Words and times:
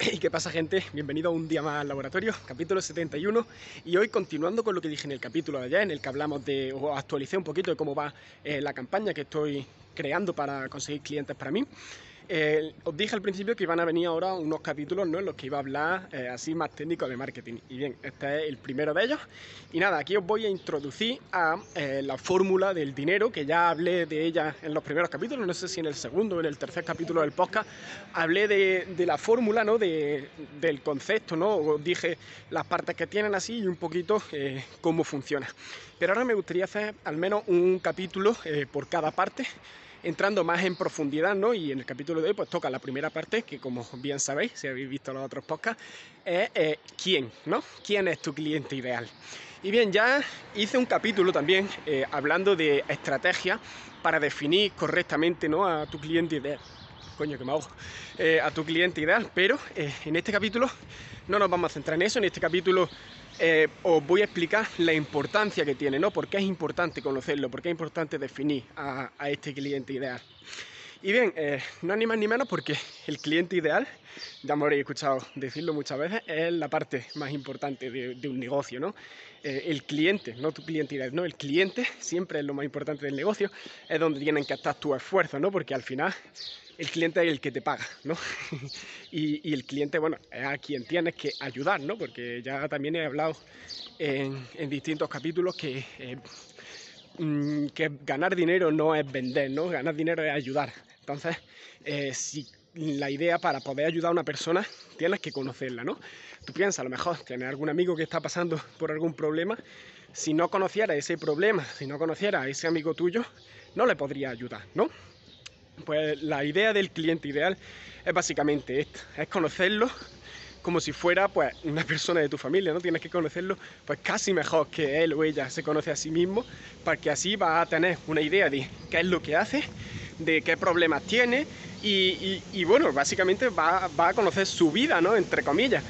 ¿Y 0.00 0.18
qué 0.18 0.30
pasa 0.30 0.50
gente? 0.50 0.84
Bienvenido 0.92 1.30
a 1.30 1.32
un 1.32 1.48
día 1.48 1.60
más 1.60 1.80
al 1.80 1.88
laboratorio, 1.88 2.32
capítulo 2.46 2.80
71 2.80 3.46
y 3.84 3.96
hoy 3.96 4.08
continuando 4.08 4.62
con 4.62 4.74
lo 4.74 4.80
que 4.80 4.88
dije 4.88 5.06
en 5.06 5.12
el 5.12 5.20
capítulo 5.20 5.58
de 5.58 5.66
ayer 5.66 5.80
en 5.80 5.90
el 5.90 6.00
que 6.00 6.08
hablamos 6.08 6.44
de, 6.44 6.72
o 6.72 6.96
actualicé 6.96 7.36
un 7.36 7.42
poquito 7.42 7.72
de 7.72 7.76
cómo 7.76 7.94
va 7.94 8.14
eh, 8.44 8.60
la 8.60 8.72
campaña 8.72 9.12
que 9.12 9.22
estoy 9.22 9.66
creando 9.94 10.34
para 10.34 10.68
conseguir 10.68 11.00
clientes 11.00 11.34
para 11.36 11.50
mí 11.50 11.64
eh, 12.30 12.74
os 12.84 12.94
dije 12.94 13.14
al 13.14 13.22
principio 13.22 13.56
que 13.56 13.64
iban 13.64 13.80
a 13.80 13.86
venir 13.86 14.06
ahora 14.06 14.34
unos 14.34 14.60
capítulos 14.60 15.08
¿no? 15.08 15.18
en 15.18 15.24
los 15.24 15.34
que 15.34 15.46
iba 15.46 15.56
a 15.56 15.60
hablar 15.60 16.08
eh, 16.12 16.28
así 16.28 16.54
más 16.54 16.70
técnicos 16.70 17.08
de 17.08 17.16
marketing. 17.16 17.58
Y 17.70 17.78
bien, 17.78 17.96
este 18.02 18.42
es 18.42 18.48
el 18.50 18.58
primero 18.58 18.92
de 18.92 19.04
ellos. 19.04 19.18
Y 19.72 19.80
nada, 19.80 19.98
aquí 19.98 20.14
os 20.14 20.26
voy 20.26 20.44
a 20.44 20.48
introducir 20.50 21.18
a 21.32 21.56
eh, 21.74 22.02
la 22.04 22.18
fórmula 22.18 22.74
del 22.74 22.94
dinero, 22.94 23.32
que 23.32 23.46
ya 23.46 23.70
hablé 23.70 24.04
de 24.04 24.24
ella 24.24 24.54
en 24.60 24.74
los 24.74 24.82
primeros 24.84 25.08
capítulos, 25.08 25.46
no 25.46 25.54
sé 25.54 25.68
si 25.68 25.80
en 25.80 25.86
el 25.86 25.94
segundo 25.94 26.36
o 26.36 26.40
en 26.40 26.46
el 26.46 26.58
tercer 26.58 26.84
capítulo 26.84 27.22
del 27.22 27.32
podcast, 27.32 27.68
hablé 28.12 28.46
de, 28.46 29.06
la 29.06 29.16
fórmula, 29.16 29.64
¿no? 29.64 29.78
De, 29.78 30.28
del 30.60 30.82
concepto, 30.82 31.34
¿no? 31.34 31.56
Os 31.56 31.82
dije 31.82 32.18
las 32.50 32.66
partes 32.66 32.94
que 32.94 33.06
tienen 33.06 33.34
así 33.34 33.60
y 33.60 33.66
un 33.66 33.76
poquito 33.76 34.22
cómo 34.82 35.02
funciona. 35.02 35.48
Pero 35.98 36.12
ahora 36.12 36.26
me 36.26 36.34
gustaría 36.34 36.64
hacer 36.64 36.94
al 37.04 37.16
menos 37.16 37.42
un 37.46 37.78
capítulo 37.78 38.36
por 38.70 38.88
cada 38.88 39.10
parte 39.12 39.46
entrando 40.02 40.44
más 40.44 40.64
en 40.64 40.76
profundidad, 40.76 41.34
¿no? 41.34 41.54
Y 41.54 41.72
en 41.72 41.78
el 41.80 41.86
capítulo 41.86 42.20
de 42.20 42.28
hoy 42.28 42.34
pues 42.34 42.48
toca 42.48 42.70
la 42.70 42.78
primera 42.78 43.10
parte, 43.10 43.42
que 43.42 43.58
como 43.58 43.86
bien 43.98 44.20
sabéis, 44.20 44.52
si 44.54 44.66
habéis 44.68 44.88
visto 44.88 45.12
los 45.12 45.24
otros 45.24 45.44
podcasts, 45.44 45.82
es 46.24 46.50
eh, 46.54 46.78
quién, 47.02 47.32
¿no? 47.46 47.62
¿Quién 47.82 48.08
es 48.08 48.20
tu 48.20 48.34
cliente 48.34 48.76
ideal? 48.76 49.08
Y 49.62 49.70
bien, 49.70 49.92
ya 49.92 50.22
hice 50.54 50.78
un 50.78 50.86
capítulo 50.86 51.32
también 51.32 51.68
eh, 51.84 52.04
hablando 52.10 52.54
de 52.54 52.84
estrategia 52.88 53.60
para 54.02 54.20
definir 54.20 54.72
correctamente 54.74 55.48
¿no? 55.48 55.66
a 55.66 55.86
tu 55.86 55.98
cliente 55.98 56.36
ideal. 56.36 56.60
Coño, 57.18 57.36
que 57.36 57.44
me 57.44 57.50
hago. 57.50 57.66
Eh, 58.16 58.40
a 58.40 58.52
tu 58.52 58.64
cliente 58.64 59.00
ideal, 59.00 59.28
pero 59.34 59.58
en 59.74 60.14
este 60.14 60.30
capítulo 60.30 60.70
no 61.26 61.36
nos 61.40 61.50
vamos 61.50 61.72
a 61.72 61.74
centrar 61.74 61.96
en 61.96 62.02
eso. 62.02 62.20
En 62.20 62.26
este 62.26 62.40
capítulo 62.40 62.88
eh, 63.40 63.66
os 63.82 64.06
voy 64.06 64.20
a 64.20 64.24
explicar 64.24 64.68
la 64.78 64.92
importancia 64.92 65.64
que 65.64 65.74
tiene, 65.74 65.98
¿no? 65.98 66.12
Por 66.12 66.28
qué 66.28 66.36
es 66.36 66.44
importante 66.44 67.02
conocerlo, 67.02 67.50
por 67.50 67.60
qué 67.60 67.70
es 67.70 67.72
importante 67.72 68.18
definir 68.18 68.62
a, 68.76 69.10
este 69.28 69.52
cliente 69.52 69.94
ideal. 69.94 70.22
Y 71.02 71.10
bien, 71.10 71.32
eh, 71.36 71.60
no 71.82 71.96
ni 71.96 72.06
más 72.06 72.18
ni 72.18 72.28
menos 72.28 72.46
porque 72.46 72.76
el 73.08 73.18
cliente 73.18 73.56
ideal, 73.56 73.86
ya 74.44 74.54
me 74.54 74.62
habréis 74.62 74.80
escuchado 74.80 75.18
decirlo 75.34 75.74
muchas 75.74 75.98
veces, 75.98 76.22
es 76.24 76.52
la 76.52 76.68
parte 76.68 77.06
más 77.16 77.32
importante 77.32 77.90
de, 77.90 78.28
un 78.28 78.38
negocio, 78.38 78.78
¿no? 78.78 78.94
Eh, 79.42 79.64
el 79.66 79.82
cliente, 79.82 80.34
no 80.36 80.52
tu 80.52 80.64
cliente 80.64 80.94
ideal, 80.94 81.12
no, 81.12 81.24
el 81.24 81.34
cliente 81.34 81.84
siempre 81.98 82.38
es 82.38 82.44
lo 82.44 82.54
más 82.54 82.64
importante 82.64 83.06
del 83.06 83.16
negocio, 83.16 83.50
es 83.88 83.98
donde 83.98 84.20
tienen 84.20 84.44
que 84.44 84.54
estar 84.54 84.76
tus 84.76 84.96
esfuerzos, 84.96 85.40
¿no? 85.40 85.50
Porque 85.50 85.74
al 85.74 85.82
final 85.82 86.14
el 86.78 86.88
cliente 86.90 87.20
es 87.20 87.32
el 87.32 87.40
que 87.40 87.50
te 87.50 87.60
paga, 87.60 87.84
¿no? 88.04 88.16
y, 89.10 89.52
el 89.52 89.64
cliente, 89.64 89.98
bueno, 89.98 90.16
es 90.30 90.44
a 90.44 90.56
quien 90.58 90.84
tienes 90.84 91.16
que 91.16 91.32
ayudar, 91.40 91.80
¿no? 91.80 91.98
Porque 91.98 92.40
ya 92.40 92.68
también 92.68 92.94
he 92.94 93.04
hablado 93.04 93.36
en, 93.98 94.46
distintos 94.70 95.08
capítulos 95.08 95.56
que, 95.56 95.84
eh, 95.98 96.16
mm, 97.18 97.66
que 97.68 97.90
ganar 98.06 98.36
dinero 98.36 98.70
no 98.70 98.94
es 98.94 99.10
vender, 99.10 99.50
¿no? 99.50 99.68
Ganar 99.68 99.94
dinero 99.96 100.22
es 100.22 100.30
ayudar. 100.30 100.72
Entonces, 101.00 101.36
eh, 101.84 102.14
si 102.14 102.46
la 102.74 103.10
idea 103.10 103.38
para 103.38 103.58
poder 103.58 103.86
ayudar 103.86 104.10
a 104.10 104.12
una 104.12 104.24
persona 104.24 104.64
tienes 104.96 105.18
que 105.18 105.32
conocerla, 105.32 105.82
¿no? 105.82 105.98
Tú 106.46 106.52
piensas, 106.52 106.78
a 106.78 106.84
lo 106.84 106.90
mejor 106.90 107.18
tienes 107.24 107.48
algún 107.48 107.70
amigo 107.70 107.96
que 107.96 108.04
está 108.04 108.20
pasando 108.20 108.56
por 108.78 108.92
algún 108.92 109.14
problema, 109.14 109.58
si 110.12 110.32
no 110.32 110.48
conociera 110.48 110.94
ese 110.94 111.18
problema, 111.18 111.64
si 111.64 111.88
no 111.88 111.98
conociera 111.98 112.42
a 112.42 112.48
ese 112.48 112.68
amigo 112.68 112.94
tuyo, 112.94 113.24
no 113.74 113.84
le 113.84 113.96
podría 113.96 114.30
ayudar, 114.30 114.62
¿no? 114.74 114.88
Pues 115.84 116.22
la 116.22 116.44
idea 116.44 116.72
del 116.72 116.90
cliente 116.90 117.28
ideal 117.28 117.56
es 118.04 118.12
básicamente 118.12 118.80
esta, 118.80 119.00
es 119.16 119.28
conocerlo 119.28 119.90
como 120.62 120.80
si 120.80 120.92
fuera 120.92 121.28
pues 121.28 121.54
una 121.64 121.82
persona 121.84 122.20
de 122.20 122.28
tu 122.28 122.36
familia, 122.36 122.72
¿no? 122.72 122.80
Tienes 122.80 123.00
que 123.00 123.08
conocerlo 123.08 123.56
pues 123.86 123.98
casi 124.02 124.34
mejor 124.34 124.68
que 124.68 125.02
él 125.02 125.14
o 125.14 125.24
ella 125.24 125.48
se 125.48 125.62
conoce 125.62 125.90
a 125.90 125.96
sí 125.96 126.10
mismo, 126.10 126.44
para 126.84 126.96
que 126.98 127.10
así 127.10 127.36
va 127.36 127.60
a 127.60 127.66
tener 127.66 127.96
una 128.06 128.20
idea 128.20 128.50
de 128.50 128.68
qué 128.90 129.00
es 129.00 129.06
lo 129.06 129.22
que 129.22 129.34
hace, 129.34 129.62
de 130.18 130.42
qué 130.42 130.56
problemas 130.56 131.02
tiene 131.04 131.46
y, 131.82 132.64
bueno, 132.64 132.92
básicamente 132.92 133.48
va, 133.48 133.88
a 133.96 134.12
conocer 134.12 134.46
su 134.46 134.70
vida, 134.70 135.00
¿no? 135.00 135.16
Entre 135.16 135.42
comillas. 135.42 135.82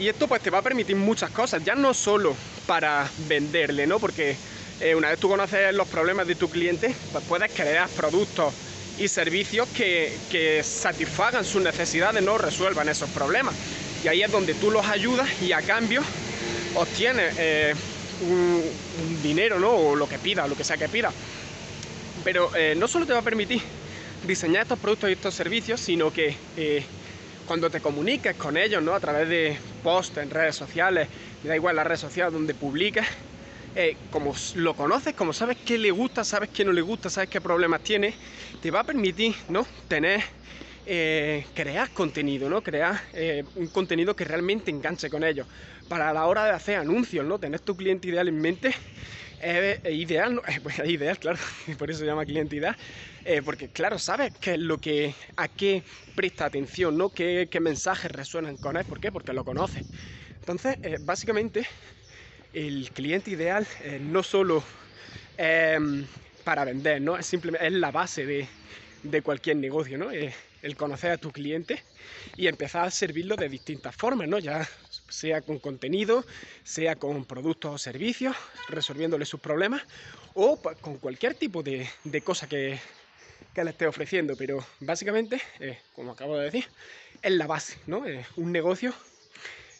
Y 0.00 0.08
esto 0.08 0.26
pues 0.26 0.42
te 0.42 0.50
va 0.50 0.58
a 0.58 0.62
permitir 0.62 0.96
muchas 0.96 1.30
cosas, 1.30 1.64
ya 1.64 1.76
no 1.76 1.94
solo 1.94 2.34
para 2.66 3.08
venderle, 3.28 3.86
¿no? 3.86 4.00
Porque 4.00 4.36
eh, 4.80 4.94
una 4.94 5.10
vez 5.10 5.20
tú 5.20 5.28
conoces 5.28 5.72
los 5.74 5.86
problemas 5.86 6.26
de 6.26 6.34
tu 6.34 6.48
cliente, 6.48 6.92
pues 7.12 7.24
puedes 7.28 7.52
crear 7.52 7.88
productos 7.90 8.52
y 8.98 9.08
servicios 9.08 9.68
que, 9.68 10.62
satisfagan 10.62 11.44
sus 11.44 11.62
necesidades, 11.62 12.22
no 12.22 12.38
resuelvan 12.38 12.88
esos 12.88 13.10
problemas. 13.10 13.54
Y 14.04 14.08
ahí 14.08 14.22
es 14.22 14.30
donde 14.30 14.54
tú 14.54 14.70
los 14.70 14.86
ayudas 14.86 15.28
y 15.42 15.52
a 15.52 15.62
cambio 15.62 16.02
obtienes 16.74 17.34
eh, 17.38 17.74
un, 18.22 18.62
dinero, 19.22 19.58
¿no? 19.58 19.70
O 19.70 19.96
lo 19.96 20.08
que 20.08 20.18
pida, 20.18 20.46
lo 20.46 20.56
que 20.56 20.64
sea 20.64 20.76
que 20.76 20.88
pida. 20.88 21.10
Pero 22.22 22.54
eh, 22.54 22.74
no 22.76 22.86
solo 22.86 23.06
te 23.06 23.12
va 23.12 23.20
a 23.20 23.22
permitir 23.22 23.62
diseñar 24.26 24.62
estos 24.62 24.78
productos 24.78 25.10
y 25.10 25.14
estos 25.14 25.34
servicios, 25.34 25.80
sino 25.80 26.12
que 26.12 26.36
eh, 26.56 26.84
cuando 27.46 27.70
te 27.70 27.80
comuniques 27.80 28.36
con 28.36 28.56
ellos, 28.56 28.82
¿no? 28.82 28.94
A 28.94 29.00
través 29.00 29.28
de 29.28 29.56
posts 29.82 30.18
en 30.18 30.30
redes 30.30 30.56
sociales, 30.56 31.08
me 31.42 31.48
da 31.48 31.56
igual 31.56 31.76
la 31.76 31.84
red 31.84 31.96
social 31.96 32.32
donde 32.32 32.54
publiques, 32.54 33.06
eh, 33.74 34.06
como 34.10 34.34
lo 34.54 34.76
conoces, 34.76 35.14
como 35.14 35.32
sabes 35.32 35.58
qué 35.64 35.78
le 35.78 35.90
gusta, 35.90 36.24
sabes 36.24 36.50
qué 36.52 36.64
no 36.64 36.72
le 36.72 36.80
gusta, 36.82 37.10
sabes 37.10 37.28
qué 37.28 37.40
problemas 37.40 37.82
tiene, 37.82 38.18
te 38.60 38.70
va 38.70 38.80
a 38.80 38.86
permitir 38.86 39.34
¿no? 39.48 39.66
tener, 39.88 40.22
eh, 40.84 41.46
crear 41.54 41.92
contenido, 41.92 42.48
¿no? 42.48 42.62
crear 42.62 43.00
eh, 43.12 43.44
un 43.54 43.68
contenido 43.68 44.14
que 44.14 44.24
realmente 44.24 44.70
enganche 44.70 45.10
con 45.10 45.24
ellos. 45.24 45.46
Para 45.88 46.12
la 46.12 46.26
hora 46.26 46.44
de 46.44 46.52
hacer 46.52 46.76
anuncios, 46.78 47.24
¿no? 47.26 47.38
tener 47.40 47.60
tu 47.60 47.76
cliente 47.76 48.08
ideal 48.08 48.28
en 48.28 48.40
mente 48.40 48.74
es 49.38 49.80
ideal, 49.84 50.36
¿no? 50.36 50.42
pues 50.62 50.78
es 50.78 50.88
ideal, 50.88 51.18
claro, 51.18 51.38
por 51.78 51.90
eso 51.90 52.00
se 52.00 52.06
llama 52.06 52.24
cliente 52.24 52.56
ideal, 52.56 52.76
porque 53.44 53.70
claro, 53.70 53.98
sabes 53.98 54.32
qué 54.40 54.52
es 54.52 54.58
lo 54.58 54.78
que, 54.78 55.14
a 55.36 55.48
qué 55.48 55.84
presta 56.14 56.46
atención, 56.46 56.96
¿no? 56.96 57.10
qué, 57.12 57.48
qué 57.50 57.60
mensajes 57.60 58.10
resuenan 58.10 58.56
con 58.56 58.76
él, 58.76 58.84
¿por 58.86 59.00
qué? 59.00 59.10
Porque 59.12 59.32
lo 59.32 59.44
conoces. 59.44 59.84
Entonces, 60.40 60.76
básicamente, 61.00 61.66
el 62.54 62.90
cliente 62.92 63.32
ideal 63.32 63.66
eh, 63.82 63.98
no 64.00 64.22
solo 64.22 64.62
em, 65.36 66.06
para 66.44 66.64
vender, 66.64 67.02
¿no? 67.02 67.18
Es 67.18 67.26
simplemente 67.26 67.66
es 67.66 67.72
la 67.72 67.90
base 67.90 68.24
de, 68.24 69.22
cualquier 69.22 69.56
negocio, 69.56 69.98
¿no? 69.98 70.10
Eh, 70.12 70.32
el 70.62 70.76
conocer 70.76 71.10
a 71.10 71.18
tu 71.18 71.30
cliente 71.30 71.82
y 72.36 72.46
empezar 72.46 72.86
a 72.86 72.90
servirlo 72.90 73.36
de 73.36 73.48
distintas 73.48 73.94
formas, 73.94 74.28
¿no? 74.28 74.38
Ya 74.38 74.66
sea 75.08 75.42
con 75.42 75.58
contenido, 75.58 76.24
sea 76.62 76.96
con 76.96 77.24
productos 77.26 77.74
o 77.74 77.78
servicios, 77.78 78.34
resolviéndole 78.68 79.26
sus 79.26 79.40
problemas, 79.40 79.82
o 80.32 80.60
con 80.80 80.98
cualquier 80.98 81.34
tipo 81.34 81.62
de, 81.62 81.86
cosa 82.22 82.48
que, 82.48 82.78
le 83.56 83.70
esté 83.70 83.86
ofreciendo. 83.86 84.36
Pero 84.36 84.64
básicamente, 84.80 85.40
eh, 85.60 85.78
como 85.94 86.12
acabo 86.12 86.38
de 86.38 86.44
decir, 86.44 86.66
es 87.20 87.32
la 87.32 87.46
base, 87.46 87.76
¿no? 87.86 88.04
un 88.36 88.52
negocio, 88.52 88.94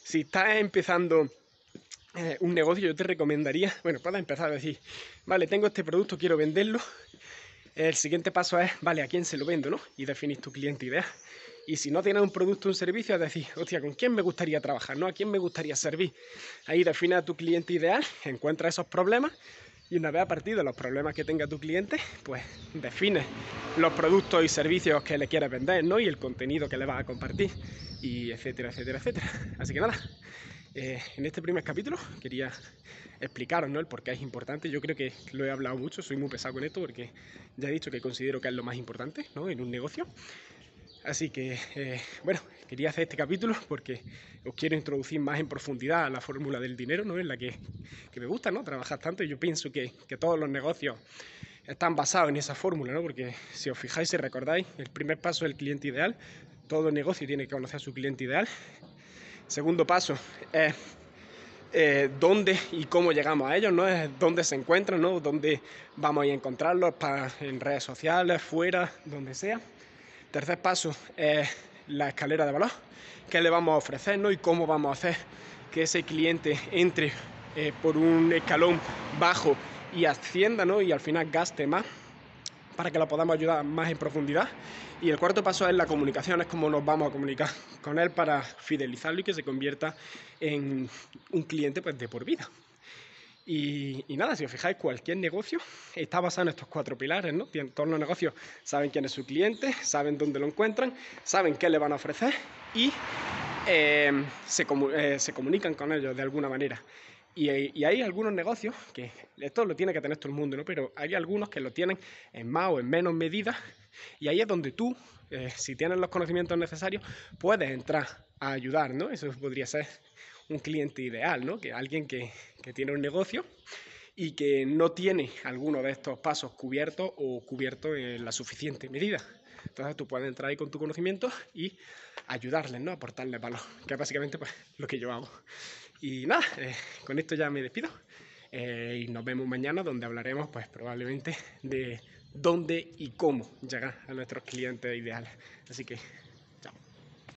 si 0.02 0.20
estás 0.20 0.56
empezando 0.56 1.30
eh, 2.14 2.36
un 2.40 2.54
negocio, 2.54 2.86
yo 2.86 2.94
te 2.94 3.04
recomendaría, 3.04 3.74
bueno, 3.82 3.98
para 4.00 4.18
empezar 4.18 4.50
a 4.50 4.54
decir, 4.54 4.78
vale, 5.26 5.46
tengo 5.46 5.66
este 5.66 5.84
producto, 5.84 6.16
quiero 6.16 6.36
venderlo. 6.36 6.78
El 7.74 7.94
siguiente 7.94 8.30
paso 8.30 8.58
es, 8.60 8.70
vale, 8.82 9.02
¿a 9.02 9.08
quién 9.08 9.24
se 9.24 9.36
lo 9.36 9.44
vendo, 9.44 9.68
no? 9.70 9.80
Y 9.96 10.04
definir 10.04 10.38
tu 10.38 10.52
cliente 10.52 10.86
idea. 10.86 11.04
Y 11.66 11.76
si 11.76 11.90
no 11.90 12.02
tienes 12.02 12.22
un 12.22 12.30
producto 12.30 12.68
o 12.68 12.70
un 12.70 12.76
servicio, 12.76 13.14
es 13.14 13.20
decir, 13.20 13.46
hostia, 13.56 13.80
¿con 13.80 13.94
quién 13.94 14.14
me 14.14 14.22
gustaría 14.22 14.60
trabajar, 14.60 14.96
no? 14.96 15.06
¿A 15.06 15.12
quién 15.12 15.30
me 15.30 15.38
gustaría 15.38 15.74
servir? 15.74 16.12
Ahí 16.66 16.84
define 16.84 17.16
a 17.16 17.24
tu 17.24 17.34
cliente 17.34 17.72
ideal, 17.72 18.04
encuentra 18.24 18.68
esos 18.68 18.86
problemas 18.86 19.32
y 19.90 19.96
una 19.96 20.10
vez 20.10 20.22
a 20.22 20.28
partir 20.28 20.56
de 20.56 20.64
los 20.64 20.74
problemas 20.74 21.14
que 21.14 21.24
tenga 21.24 21.46
tu 21.46 21.58
cliente, 21.58 21.98
pues 22.22 22.42
define 22.74 23.24
los 23.76 23.92
productos 23.92 24.44
y 24.44 24.48
servicios 24.48 25.02
que 25.02 25.18
le 25.18 25.28
quieres 25.28 25.50
vender, 25.50 25.84
¿no? 25.84 25.98
Y 25.98 26.06
el 26.06 26.18
contenido 26.18 26.68
que 26.68 26.76
le 26.76 26.86
vas 26.86 27.00
a 27.00 27.04
compartir, 27.04 27.50
y 28.00 28.30
etcétera, 28.30 28.70
etcétera, 28.70 28.98
etcétera. 28.98 29.30
Así 29.58 29.72
que 29.74 29.80
nada, 29.80 29.98
eh, 30.74 31.00
en 31.16 31.24
este 31.24 31.40
primer 31.40 31.62
capítulo 31.62 31.96
quería 32.20 32.50
explicaros 33.20 33.70
¿no? 33.70 33.78
el 33.78 33.86
por 33.86 34.02
qué 34.02 34.10
es 34.10 34.20
importante. 34.20 34.68
Yo 34.68 34.80
creo 34.80 34.96
que 34.96 35.12
lo 35.32 35.44
he 35.44 35.50
hablado 35.50 35.76
mucho, 35.76 36.02
soy 36.02 36.16
muy 36.16 36.28
pesado 36.28 36.54
con 36.54 36.64
esto 36.64 36.80
porque 36.80 37.10
ya 37.56 37.68
he 37.68 37.72
dicho 37.72 37.90
que 37.92 38.00
considero 38.00 38.40
que 38.40 38.48
es 38.48 38.54
lo 38.54 38.64
más 38.64 38.76
importante 38.76 39.26
¿no? 39.36 39.48
en 39.48 39.60
un 39.60 39.70
negocio. 39.70 40.06
Así 41.04 41.30
que, 41.30 41.58
eh, 41.76 42.00
bueno, 42.24 42.40
quería 42.66 42.88
hacer 42.88 43.04
este 43.04 43.16
capítulo 43.16 43.54
porque 43.68 44.00
os 44.44 44.54
quiero 44.54 44.74
introducir 44.74 45.20
más 45.20 45.38
en 45.38 45.46
profundidad 45.46 46.06
a 46.06 46.10
la 46.10 46.20
fórmula 46.20 46.58
del 46.58 46.76
dinero, 46.76 47.04
¿no? 47.04 47.18
En 47.18 47.28
la 47.28 47.36
que, 47.36 47.54
me 48.16 48.24
gusta, 48.24 48.50
¿no? 48.50 48.64
Trabajar 48.64 48.98
tanto 48.98 49.22
yo 49.22 49.38
pienso 49.38 49.70
que, 49.70 49.92
que 50.08 50.16
todos 50.16 50.40
los 50.40 50.48
negocios 50.48 50.96
están 51.66 51.94
basados 51.94 52.30
en 52.30 52.38
esa 52.38 52.54
fórmula, 52.54 52.94
¿no? 52.94 53.02
Porque 53.02 53.34
si 53.52 53.68
os 53.68 53.78
fijáis 53.78 54.14
y 54.14 54.16
recordáis, 54.16 54.66
el 54.78 54.88
primer 54.88 55.18
paso 55.18 55.44
es 55.44 55.52
el 55.52 55.58
cliente 55.58 55.88
ideal. 55.88 56.16
Todo 56.68 56.90
negocio 56.90 57.26
tiene 57.26 57.44
que 57.44 57.52
conocer 57.52 57.76
a 57.76 57.80
su 57.80 57.92
cliente 57.92 58.24
ideal 58.24 58.48
Segundo 59.46 59.86
paso 59.86 60.14
es 60.52 60.74
eh, 61.72 62.08
dónde 62.18 62.58
y 62.72 62.84
cómo 62.84 63.12
llegamos 63.12 63.50
a 63.50 63.56
ellos, 63.56 63.72
¿no? 63.72 63.86
Es 63.86 64.08
dónde 64.18 64.44
se 64.44 64.54
encuentran, 64.54 65.00
¿no? 65.00 65.20
Dónde 65.20 65.60
vamos 65.96 66.24
a 66.24 66.26
encontrarlos 66.28 66.94
en 67.40 67.60
redes 67.60 67.84
sociales, 67.84 68.40
fuera, 68.40 68.92
donde 69.04 69.34
sea. 69.34 69.60
Tercer 70.30 70.58
paso 70.58 70.94
es 71.16 71.48
la 71.88 72.08
escalera 72.08 72.46
de 72.46 72.52
valor, 72.52 72.70
qué 73.30 73.40
le 73.40 73.50
vamos 73.50 73.74
a 73.74 73.76
ofrecer 73.76 74.18
¿no? 74.18 74.30
y 74.30 74.36
cómo 74.36 74.66
vamos 74.66 74.90
a 74.90 74.92
hacer 74.92 75.16
que 75.70 75.82
ese 75.82 76.02
cliente 76.02 76.58
entre 76.72 77.12
eh, 77.56 77.72
por 77.82 77.96
un 77.96 78.32
escalón 78.32 78.80
bajo 79.18 79.56
y 79.94 80.06
ascienda 80.06 80.64
¿no? 80.64 80.80
y 80.80 80.92
al 80.92 81.00
final 81.00 81.30
gaste 81.30 81.66
más 81.66 81.84
para 82.74 82.90
que 82.90 82.98
lo 82.98 83.08
podamos 83.08 83.34
ayudar 83.34 83.64
más 83.64 83.90
en 83.90 83.98
profundidad. 83.98 84.48
Y 85.00 85.10
el 85.10 85.18
cuarto 85.18 85.42
paso 85.42 85.68
es 85.68 85.74
la 85.74 85.86
comunicación, 85.86 86.40
es 86.40 86.46
cómo 86.46 86.68
nos 86.70 86.84
vamos 86.84 87.08
a 87.08 87.12
comunicar 87.12 87.48
con 87.82 87.98
él 87.98 88.10
para 88.10 88.42
fidelizarlo 88.42 89.20
y 89.20 89.24
que 89.24 89.34
se 89.34 89.42
convierta 89.42 89.94
en 90.40 90.88
un 91.30 91.42
cliente 91.42 91.82
pues, 91.82 91.98
de 91.98 92.08
por 92.08 92.24
vida. 92.24 92.48
Y, 93.46 94.04
nada, 94.08 94.34
si 94.36 94.44
os 94.44 94.50
fijáis, 94.50 94.78
cualquier 94.78 95.18
negocio 95.18 95.58
está 95.94 96.18
basado 96.18 96.44
en 96.44 96.48
estos 96.48 96.66
cuatro 96.66 96.96
pilares, 96.96 97.34
¿no? 97.34 97.46
Todos 97.74 97.88
los 97.88 98.00
negocios 98.00 98.32
saben 98.62 98.88
quién 98.88 99.04
es 99.04 99.12
su 99.12 99.26
cliente, 99.26 99.74
saben 99.82 100.16
dónde 100.16 100.40
lo 100.40 100.46
encuentran, 100.46 100.94
saben 101.22 101.56
qué 101.56 101.68
le 101.68 101.76
van 101.76 101.92
a 101.92 101.96
ofrecer 101.96 102.32
y 102.74 102.90
eh, 103.66 104.24
se, 104.46 104.66
eh, 104.94 105.18
se 105.18 105.32
comunican 105.34 105.74
con 105.74 105.92
ellos 105.92 106.16
de 106.16 106.22
alguna 106.22 106.48
manera. 106.48 106.82
Y, 107.36 107.48
hay 107.84 108.02
algunos 108.02 108.32
negocios 108.32 108.74
que 108.92 109.10
esto 109.38 109.64
lo 109.64 109.74
tiene 109.74 109.92
que 109.92 110.00
tener 110.00 110.16
todo 110.18 110.28
el 110.28 110.36
mundo, 110.36 110.56
¿no? 110.56 110.64
Pero 110.64 110.92
hay 110.94 111.14
algunos 111.14 111.48
que 111.48 111.60
lo 111.60 111.72
tienen 111.72 111.98
en 112.32 112.48
más 112.48 112.70
o 112.70 112.78
en 112.78 112.88
menos 112.88 113.12
medida 113.12 113.58
y 114.20 114.28
ahí 114.28 114.40
es 114.40 114.46
donde 114.46 114.72
tú, 114.72 114.96
eh, 115.30 115.50
si 115.56 115.74
tienes 115.74 115.98
los 115.98 116.10
conocimientos 116.10 116.56
necesarios, 116.56 117.02
puedes 117.38 117.70
entrar 117.70 118.06
a 118.38 118.52
ayudar, 118.52 118.94
¿no? 118.94 119.10
Eso 119.10 119.30
podría 119.32 119.66
ser 119.66 119.86
un 120.48 120.58
cliente 120.58 121.02
ideal, 121.02 121.44
¿no? 121.44 121.58
Que 121.58 121.72
alguien 121.72 122.06
que, 122.06 122.30
que 122.62 122.72
tiene 122.72 122.92
un 122.92 123.00
negocio 123.00 123.44
y 124.14 124.32
que 124.32 124.64
no 124.64 124.92
tiene 124.92 125.30
alguno 125.42 125.82
de 125.82 125.90
estos 125.90 126.18
pasos 126.20 126.52
cubiertos 126.52 127.10
o 127.16 127.44
cubiertos 127.44 127.96
en 127.96 128.24
la 128.24 128.32
suficiente 128.32 128.88
medida. 128.88 129.18
Entonces 129.66 129.96
tú 129.96 130.06
puedes 130.06 130.28
entrar 130.28 130.50
ahí 130.50 130.56
con 130.56 130.70
tu 130.70 130.78
conocimiento 130.78 131.30
y 131.52 131.76
ayudarles, 132.26 132.80
¿no? 132.80 132.92
Aportarles 132.92 133.40
valor, 133.40 133.60
que 133.86 133.94
es 133.94 133.98
básicamente 133.98 134.38
pues, 134.38 134.50
lo 134.78 134.86
que 134.86 134.98
yo 134.98 135.12
hago. 135.12 135.28
Y 136.06 136.26
nada, 136.26 136.44
eh, 136.58 136.74
con 137.06 137.18
esto 137.18 137.34
ya 137.34 137.48
me 137.48 137.62
despido 137.62 137.88
eh, 138.52 139.06
y 139.06 139.10
nos 139.10 139.24
vemos 139.24 139.46
mañana 139.46 139.82
donde 139.82 140.04
hablaremos 140.04 140.50
pues 140.50 140.68
probablemente 140.68 141.34
de 141.62 141.98
dónde 142.34 142.92
y 142.98 143.12
cómo 143.12 143.50
llegar 143.66 143.98
a 144.06 144.12
nuestros 144.12 144.44
clientes 144.44 144.94
ideales. 144.94 145.30
Así 145.66 145.82
que 145.86 145.96